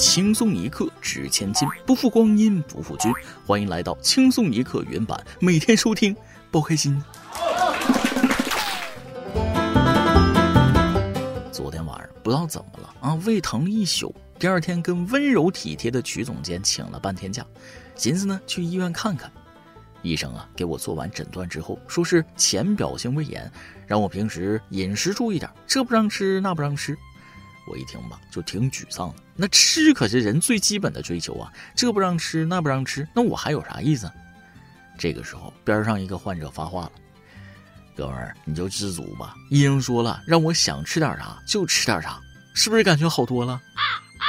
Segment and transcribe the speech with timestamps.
[0.00, 3.12] 轻松一刻值千金，不负光阴不负君。
[3.46, 6.16] 欢迎来到轻松一刻原版，每天收听，
[6.50, 6.98] 包开心。
[11.52, 14.14] 昨天晚上不知道怎么了啊，胃疼了一宿。
[14.38, 17.44] 第二天跟温柔体贴的曲总监请了半天假，
[17.94, 19.30] 寻思呢去医院看看。
[20.00, 23.52] 医生啊给我做完诊断之后，说是浅表性胃炎，
[23.86, 26.96] 让我平时饮食注意点，这不让吃那不让吃。
[27.70, 29.16] 我一听吧，就挺沮丧的。
[29.40, 34.10] 那吃可是人最基本的追求啊，这不让吃那不让吃，那我还有啥意思？
[34.98, 36.92] 这个时候边上一个患者发话了
[37.96, 39.34] ：“哥们儿，你就知足吧。
[39.48, 42.20] 医生说了，让我想吃点啥就吃点啥，
[42.52, 43.82] 是不是感觉好多了？”啊
[44.20, 44.26] 啊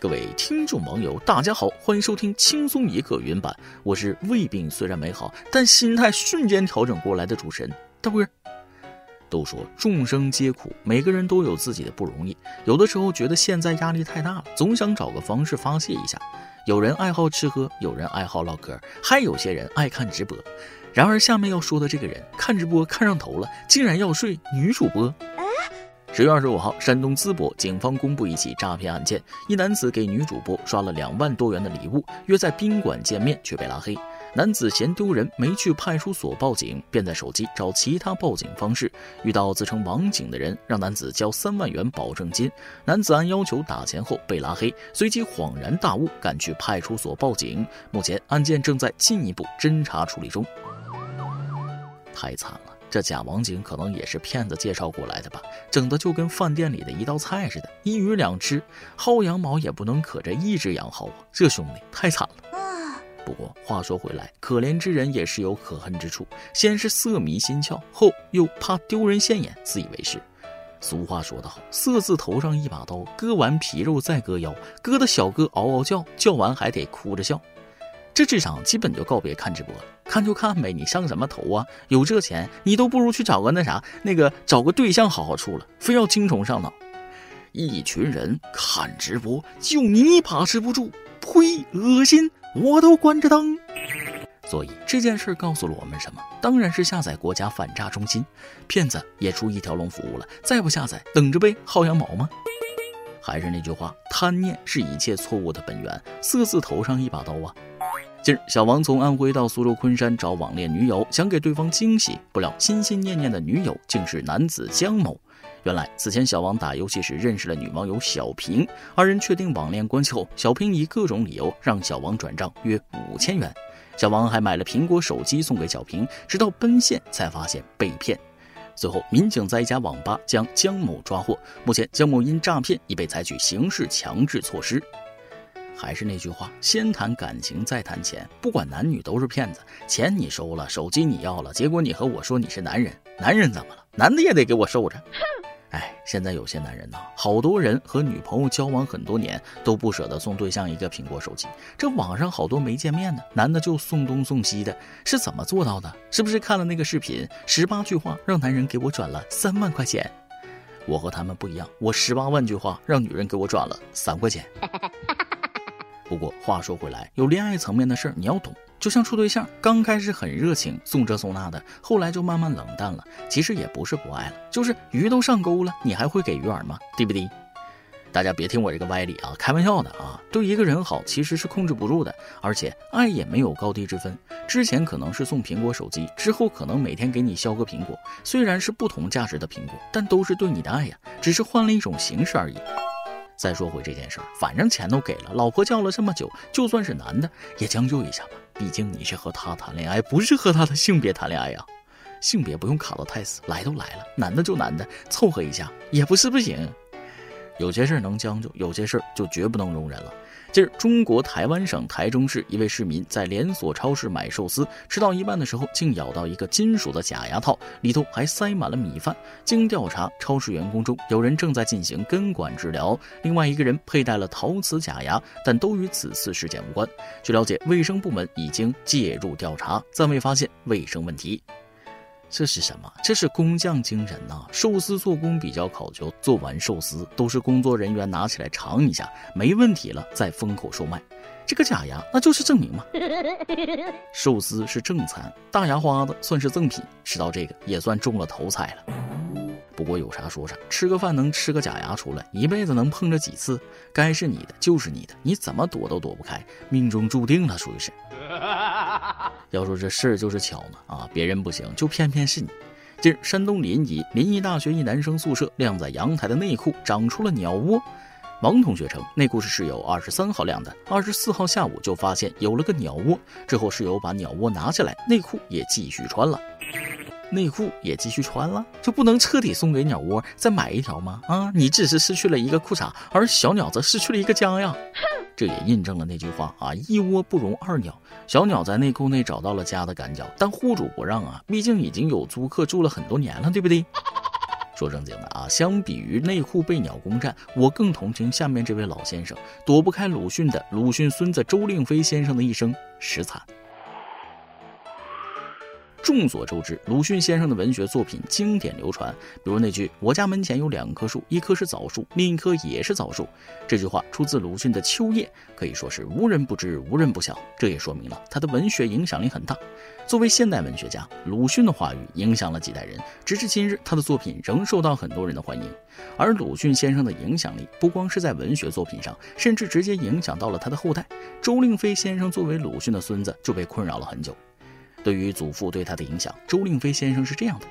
[0.00, 8.28] 各位听众网友，大家好，欢迎收听轻松一刻云版，我是胃病虽然美好，但心态瞬间调整过来的主持人大不是。
[9.28, 12.36] 都说众生皆苦，每个人都有自己的不容易。
[12.64, 16.18] 有的时候觉得现在压力太大了，总想找个方式发泄一下。
[16.66, 20.36] 有人爱好吃喝，有人爱好唠嗑，还有些人爱看直播。
[20.92, 25.14] 然而下面要说的这个人，看直播看上头了，竟然要睡女主播。
[26.10, 33.96] 十月二十五号，山东淄博警方公布一起诈骗案件：一男子给女主播刷了两万多元的礼物，约在宾馆见面，却被拉黑。
[34.38, 38.88] 男子嫌丢人，没去派出所报警，便在手机找其他报警方式。
[39.24, 42.48] 遇到自称网警的人，让男子交三万元保证金。
[42.84, 47.66] 男子按要求打钱后被拉黑，随即恍然大悟，赶去派出所报警。
[47.90, 50.46] 目前案件正在进一步侦查处理中。
[52.14, 52.60] 太惨了。
[52.88, 58.62] 这假网警可能也是骗子介绍过来的吧，整的就跟饭店里的一道菜似的，一鱼两吃，
[58.96, 61.14] 薅羊毛也不能可着一只羊薅啊！
[61.32, 62.67] 这兄弟太惨了。
[63.28, 70.18] 不过话说回来，可怜之人也是有可恨之处，先是色迷心窍，后又怕丢人现眼，自以为是。
[70.80, 77.38] 俗话说得好，色字头上一把刀，割完皮肉再割腰，割的小哥嗷嗷叫，叫完还得哭着笑。
[78.14, 81.66] 这智商基本就告别看直播了，看就看呗，你上什么头啊？
[81.88, 86.72] 有这钱，你都不如去找个那啥，那个找个对象好好处了，非要精虫上脑。
[87.52, 93.58] 一群人看直播，就你把持不住，呸，恶心，我都关着灯。
[94.46, 96.22] 所以这件事告诉了我们什么？
[96.40, 98.24] 当然是下载国家反诈中心，
[98.66, 102.28] 骗子也出一条龙服务了，再不下载，等着呗，薅羊毛吗？
[103.20, 107.54] 还是那句话，贪念是一切错误的本源，色字头上一把刀啊。
[108.22, 115.20] 近日，小王从安徽到苏州昆山找网恋女友，想给对方惊喜，不料心心念念的女友竟是男子江某。
[115.64, 122.80] 原来此前小王打游戏时认识了女网友小平，二人确定网恋关系后，小平以各种理由让小王转账约
[123.10, 123.52] 五千元，
[123.96, 128.18] 小王还买了苹果手机送给小平，直到奔现才发现被骗。
[128.76, 134.80] 随后，民警在一家网吧将江某抓获，目前江某因诈骗已被采取刑事强制措施。
[135.76, 139.60] 还是那句话，先谈感情再谈钱，不管男女都是骗子。
[139.88, 143.84] 钱你收了，手机你要了，结果你和我说你是男人，男人怎么了？
[143.96, 144.96] 男的也得给我受着。
[145.70, 151.46] 哎，现在有些男人呐，好多人和女朋友交往很多年都不舍得送对象一个苹果手机。
[151.76, 154.74] 这网上好多没见面的男的就送东送西的，
[155.04, 155.94] 是怎么做到的？
[156.10, 160.10] 是不是看了那个视频，十八句话让男人给我转了三万块钱？
[160.86, 164.46] 我和他们不一样，我十八万句话让女人给我转了三块钱。
[166.08, 173.04] 不过话说回来，有恋爱层面的事儿你要懂，就像处对象，刚开始很热情，送这送那的，后来就慢慢冷淡了。
[173.28, 176.78] 其实也不是不爱了，就是鱼都上钩了，你还会给鱼饵吗？
[176.96, 177.28] 对不对？
[178.10, 180.18] 大家别听我这个歪理啊，开玩笑的啊。
[180.32, 184.16] 对一个人好其实是控制不住的，而且爱也没有高低之分。
[184.48, 192.56] 之前可能是送苹果手机，之后可能每天给你削个苹果，虽然是不同价值的苹果，但都是对你的爱呀，只是换了一种形式而已。
[193.38, 198.30] 再说回这件事儿，反正钱都给了，老婆叫了这么久，就算是男的也将就一下吧。
[198.52, 201.64] 毕竟你是和他谈恋爱，不是和他的性别谈恋爱呀。
[202.20, 206.68] 性别不用卡到太死，来都来了，男的就男的，凑合一下也不是不行。
[207.58, 210.12] 有些事儿能将就，有些事儿就绝不能容忍了。
[210.50, 219.14] 近日，中国台湾省台中市一位市民在连锁超市买寿司，吃到一半的时候，竟咬到一个金属的假牙套，里头还塞满了米饭。
[219.44, 226.88] 经调查，超市员工中有人正在进行根管治疗，另外一个人佩戴了陶瓷假牙，但都与此次事件无关。
[227.22, 231.42] 据了解，卫生部门已经介入调查，暂未发现卫生问题。
[232.30, 232.92] 这是什么？
[233.02, 234.46] 这是工匠精神呐！
[234.52, 241.00] 寿司做工比较考究，做完寿司都是工作人员拿起来尝一下，没问题了再封口售卖。
[241.46, 242.84] 这个假牙那就是证明嘛。
[244.12, 248.84] 寿司是正餐，大牙花子算是赠品，吃到这个也算中了头彩了。
[249.78, 253.60] 不过有啥说啥，吃个饭能吃个假牙出来，一辈子能碰着几次？
[253.92, 257.92] 该是你的就是你的，你怎么躲都躲不开，命中注定了，属于是。
[259.50, 262.48] 要说这事儿就是巧嘛啊，别人不行，就偏偏是你。
[263.00, 267.80] 近日，山东临沂临沂大学一男生宿舍晾在阳台的内裤长出了鸟窝。
[268.42, 273.16] 王同学称，内裤是室友二十三号晾的，二十四号下午就发现有了个鸟窝。
[273.46, 276.36] 之后室友把鸟窝拿下来，内裤也继续穿了。
[277.30, 281.20] 内裤也继续穿了，就不能彻底送给鸟窝再买一条吗？
[281.28, 284.74] 啊，你只是失去了一个裤衩，而小鸟则失去了一个家呀。
[285.36, 287.96] 这也印证了那句话啊，一窝不容二鸟。
[288.26, 293.84] 小鸟在内裤内找到了家的感觉，但户主不让啊，毕竟已经有租客住了很多年了，对不对？
[294.74, 303.40] 说正经的啊，相比于内裤被鸟攻占，我更同情下面这位老先生，躲不开鲁迅的鲁迅孙子周令飞先生的一生，实惨。
[306.02, 309.14] 众所周知，鲁迅先生的文学作品经典流传，
[309.44, 313.28] 比如那句“我家门前有两棵树，一棵是枣树，另一棵也是枣树”，
[313.68, 317.38] 这句话出自鲁迅的《秋夜》，可以说是无人不知，无人不晓。
[317.58, 319.56] 这也说明了他的文学影响力很大。
[320.06, 325.70] 作为现代文学家，鲁迅的话语影响了几代人，直至今日，他的作品仍受到很多人的欢迎。
[326.16, 331.06] 而鲁迅先生的影响力不光是在文学作品上，甚至直接影响到了他的后代。
[331.42, 334.34] 周令飞先生作为鲁迅的孙子，就被困扰了很久。
[335.02, 337.66] 对于祖父对他的影响，周令飞先生是这样的。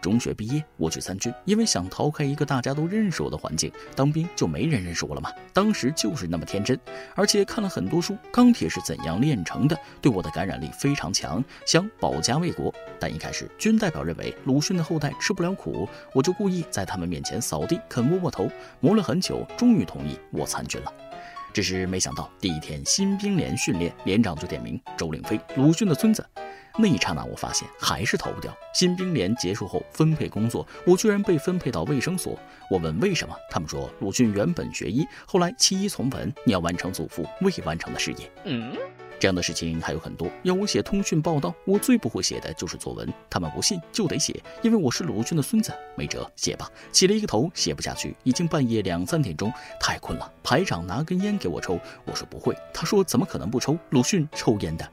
[0.00, 3.72] 中学毕业，我去参军，因为想逃开一个大家都认识我的环境。
[3.96, 5.32] 当兵就没人认识我了吗？
[5.54, 6.78] 当时就是那么天真，
[7.14, 12.70] 而且看了很多书，《钢铁是怎样炼成的》对我的感染力非常强，想保家卫国。
[13.00, 18.46] 但一开始，军代表认为鲁迅的后代吃不了苦，我就故意在他们面前扫地，啃窝窝头，
[18.80, 20.92] 磨了很久，终于同意我参军了。
[21.54, 26.22] 只是没想到，第一天新兵连训练，连长就点名周令飞，鲁迅的孙子。
[26.76, 28.52] 那一刹那，我发现还是逃不掉。
[28.74, 32.36] 新兵连结束后分配工作，我居然被分配到卫生所。
[32.68, 38.28] 我问为什么，他们说鲁迅原本学医，后来弃医从文，你要完成祖父未完成的事业。
[38.44, 38.76] 嗯，
[39.20, 40.28] 这样的事情还有很多。
[40.42, 43.08] 要我写通讯报道，我最不会写的就是作文。
[43.30, 45.72] 他们不信就得写，因为我是鲁迅的孙子。
[45.94, 46.68] 没辙，写吧。
[46.90, 48.16] 起了一个头，写不下去。
[48.24, 50.32] 已经半夜两三点钟，太困了。
[50.42, 52.56] 排长拿根烟给我抽，我说不会。
[52.72, 53.78] 他说怎么可能不抽？
[53.90, 54.90] 鲁迅抽烟的。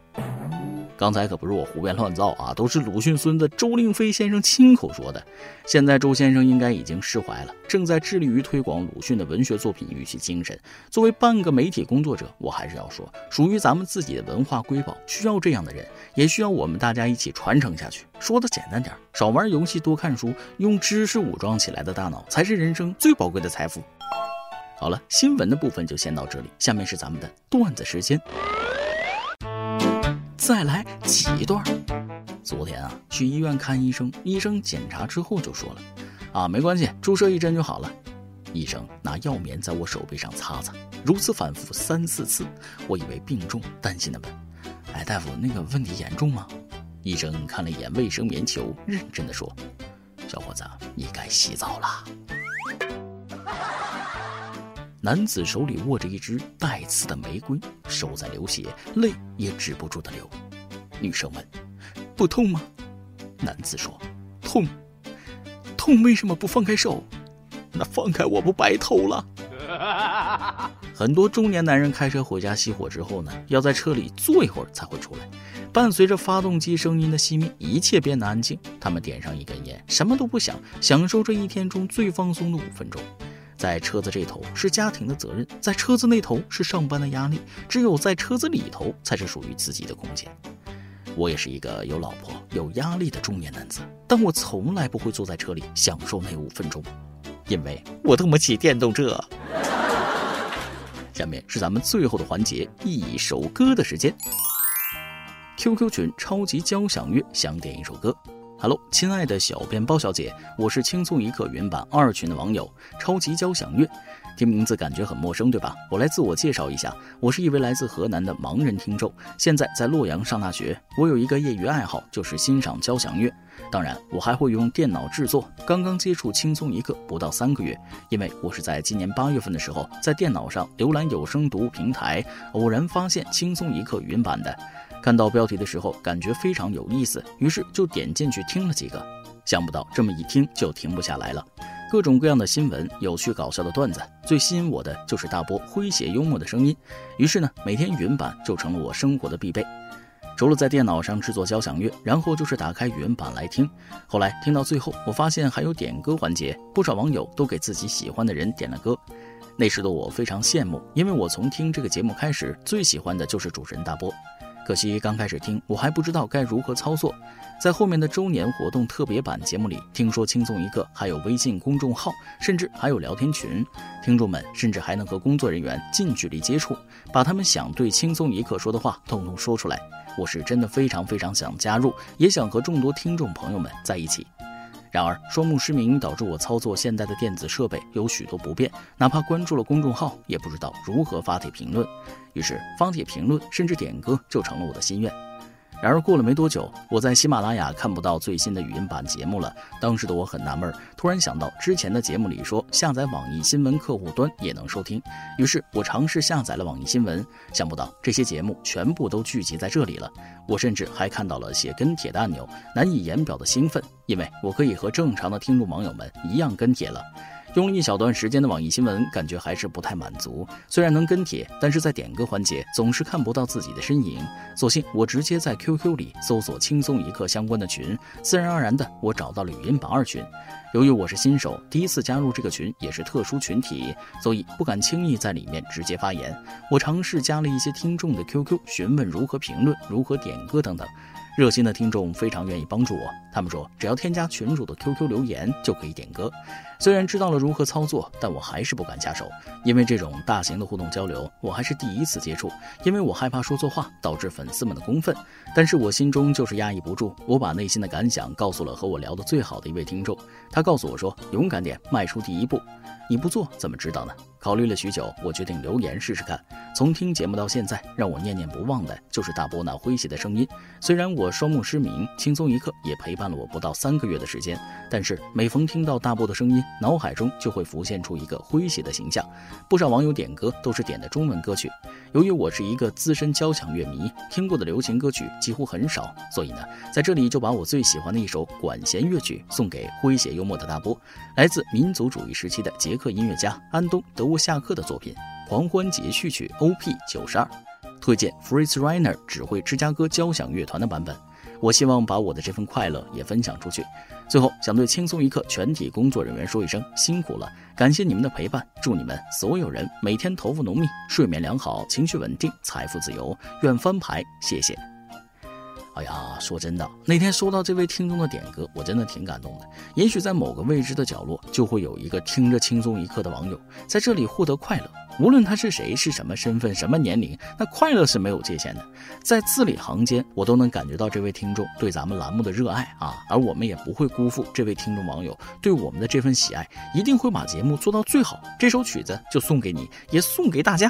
[1.02, 5.20] 刚才可不是我胡编乱造啊，都是鲁迅孙子周令飞先生亲口说的。
[5.66, 10.56] 现在周先生应该已经释怀了，正在致力于推广鲁迅的文学作品与其精神。
[10.92, 15.84] 作为半个媒体工作者，我还是要说，属于咱们自己的文化瑰宝，需要这样的人，
[16.14, 18.06] 也需要我们大家一起传承下去。
[18.20, 23.82] 说的简单点，少玩游戏，多看书，用知识武装起来的大脑，才是人生最宝贵的财富。
[24.78, 28.22] 好了，新闻的部分就先到这里，下面是咱们的段子时间。
[30.42, 31.64] 再来几段。
[32.44, 35.82] 昨天啊，去医院看医生，医生检查之后就说了
[36.34, 37.92] ：“啊，没关系，注射一针就好了。”
[38.52, 40.74] 医生拿药棉在我手背上擦擦，
[41.06, 42.44] 如此反复三四次，
[42.88, 44.34] 我以为病重，担心的问
[44.94, 46.48] ：“哎，大夫，那个问题严重吗？”
[47.04, 49.56] 医生看了一眼卫生棉球，认真的说
[50.28, 50.64] ：“小伙子，
[50.96, 52.04] 你该洗澡了。”
[55.04, 57.60] 男子手里握着一只带刺的玫瑰，
[57.90, 60.30] 手在流血，泪也止不住的流。
[61.00, 61.48] 女生问
[62.16, 62.62] ：“不痛吗？”
[63.42, 64.00] 男子说
[64.40, 64.68] ：“痛。”
[65.76, 67.04] 痛为什么不放开手？
[67.72, 69.26] 那放开我不白偷了？
[70.94, 75.28] 很多中年男人开车回家熄火之后呢，要在车里坐一会儿才会出来。
[75.74, 78.60] 伴随着发动机声音的熄灭，一切变得安静。
[78.80, 83.02] 他们点上一根烟，什么都不想，享受这一天中最放松的五分钟。
[83.62, 87.40] 在车子这头是家庭的责任，在车子那头是上班的压力，
[87.70, 90.28] 只有在车子里头才是属于自己的空间。
[91.16, 96.82] 我也是一个有老婆、有压力的中年男子，但我从来不会坐在车里享受那五分钟，
[97.50, 99.24] 因为我蹬不起电动车。
[101.14, 104.12] 下面是咱们最后的环节，一首歌的时间。
[105.58, 108.12] QQ 群超级交响乐，想点一首歌。
[108.62, 113.90] Hello，亲爱的小编包小姐，我是轻松一刻原版二群的网友，超级交响乐，
[114.38, 115.74] 听名字感觉很陌生，对吧？
[115.90, 120.80] 我来自我介绍一下，我是一位来自河南的盲人听众，现在在洛阳上大学。
[120.96, 123.34] 我有一个业余爱好，就是欣赏交响乐，
[123.72, 125.50] 当然我还会用电脑制作。
[125.66, 127.76] 刚刚接触轻松一刻不到三个月，
[128.10, 134.56] 因为我是在今年八月份的时候，在电脑上浏览有声读物平台，偶然发现轻松一刻云版的。
[135.02, 139.04] 看到标题的时候，感觉非常有意思，于是就点进去听了几个。
[139.46, 141.44] 想不到这么一听就停不下来了，
[141.92, 146.76] 各种各样的新闻、有趣搞笑的段子，最吸引我的就是大波诙谐幽默的声音。
[147.18, 149.66] 于是呢，每天云版就成了我生活的必备。
[150.38, 153.70] 除了在电脑上制作交响乐，然后就是打开语音版来听。
[154.08, 158.98] 后来听到最后，我发现还有点歌环节，不少网友都给自己喜欢的人点了歌。
[159.58, 164.14] 那时的我非常羡慕，因为我从听这个节目开始，最喜欢的就是主持人大波。
[164.72, 167.14] 可惜刚开始听，我还不知道该如何操作。
[167.62, 172.10] 在后面的周年活动特别版节目里，听说轻松一刻还有微信公众号，
[172.40, 173.66] 甚至还有聊天群，
[174.02, 176.74] 听众们甚至还能和工作人员近距离接触，
[177.12, 179.78] 把他们想对轻松一刻说的话统统说出来。
[180.18, 184.26] 我是真的非常非常想加入，也想和众多听众朋友们在一起。
[184.92, 191.88] 然而，双目失明导致我操作现代的电子设备有许多不便，哪怕关注了公众号，也不知道如何发帖评论。
[192.34, 195.31] 于是，发帖评论甚至点歌就成了我的心愿。
[195.82, 199.52] 然而过了没多久，我在喜马拉雅看不到最新的语音版节目了。
[199.80, 205.02] 当时的我很纳闷，突然想到之前的节目里说下载网易新闻客户端也能收听，
[205.40, 210.08] 于是我尝试下载了网易新闻，想不到这些节目全部都聚集在这里了。
[210.48, 217.02] 我甚至还看到了写跟帖的按钮，难以言表的兴奋，因为我可以和正常的听众网友们一样跟帖了。
[217.56, 220.48] 用了一小段时间的网易新闻，感觉还是不太满足。
[220.70, 224.26] 虽然能跟帖，但是在点歌环节总是看不到自己的身影。
[224.56, 230.24] 索性我直接在 QQ 里搜索“轻松一刻”相关的群，自然而然的我找到了语音版二群。
[230.74, 233.94] 由于我是新手，第一次加入这个群也是特殊群体，
[234.24, 236.34] 所以不敢轻易在里面直接发言。
[236.72, 240.88] 我尝试加了一些听众的 QQ，询问如何评论、如何点歌等等。
[241.42, 246.32] 热心的听众非常愿意帮助我，他们说只要添加群主的 QQ 留言就可以点歌。
[246.78, 249.28] 虽然知道了如何操作，但我还是不敢下手，
[249.66, 252.48] 因为这种大型的互动交流我还是第一次接触，
[252.84, 255.16] 因为我害怕说错话导致粉丝们的公愤。
[255.56, 260.16] 但是我心中就是压抑不住，我把内心的感想告诉了和我聊得最好的一位听众，
[260.52, 262.60] 他告诉我说：“勇敢点，迈出第一步。”
[263.10, 264.14] 你不做怎么知道呢？
[264.40, 266.40] 考虑了许久，我决定留言试试看。
[266.74, 270.48] 从听节目到现在，让我念念不忘的就是大波那诙谐的声音。
[270.80, 274.58] 虽然我双目失明，轻松一刻也陪伴了我不到三个月的时间，
[274.90, 279.24] 但是每逢听到大波的声音，脑海中就会浮现出一个诙谐的形象。
[279.70, 281.70] 不少网友点歌都是点的中文歌曲。
[282.14, 291.00] 由于我是一个资深交响乐迷，听过的流行歌曲几乎很少，所以呢，在这里就把我最喜欢的一首管弦乐曲送给诙谐幽默的大波，
[291.38, 295.14] 来自民族主义时期的捷克音乐家安东·德沃夏克的作品
[295.48, 296.96] 《狂欢节序曲 O.P.
[297.08, 297.46] 九十二》，
[298.02, 301.16] 推荐 Fritz Reiner 指挥芝加哥交响乐团的版本。
[301.60, 303.86] 我希望把我的这份快乐也分享出去。
[304.28, 314.91] 最后，想对轻松一刻全体工作人员说一声辛苦了，感谢你们的陪伴，祝你们所有人每天头发浓密，睡眠良好，情绪稳定，财富自由，愿翻牌，谢谢。
[315.96, 319.66] 哎呀，说真的，那天收到这位听众的点歌，我真的挺感动的。
[319.96, 324.90] 也许在某个未知的角落，就会有一个听着轻松一刻的网友，在这里获得快乐。
[325.20, 328.86] 无论他是谁，是什么身份，什么年龄，那快乐是没有界限的。
[329.22, 333.22] 在字里行间，我都能感觉到这位听众对咱们栏目的热爱啊！
[333.30, 338.40] 而我们也不会辜负这位听众网友对我们的这份喜爱，一定会把节目做到最好。
[338.58, 340.90] 这首曲子就送给你，也送给大家。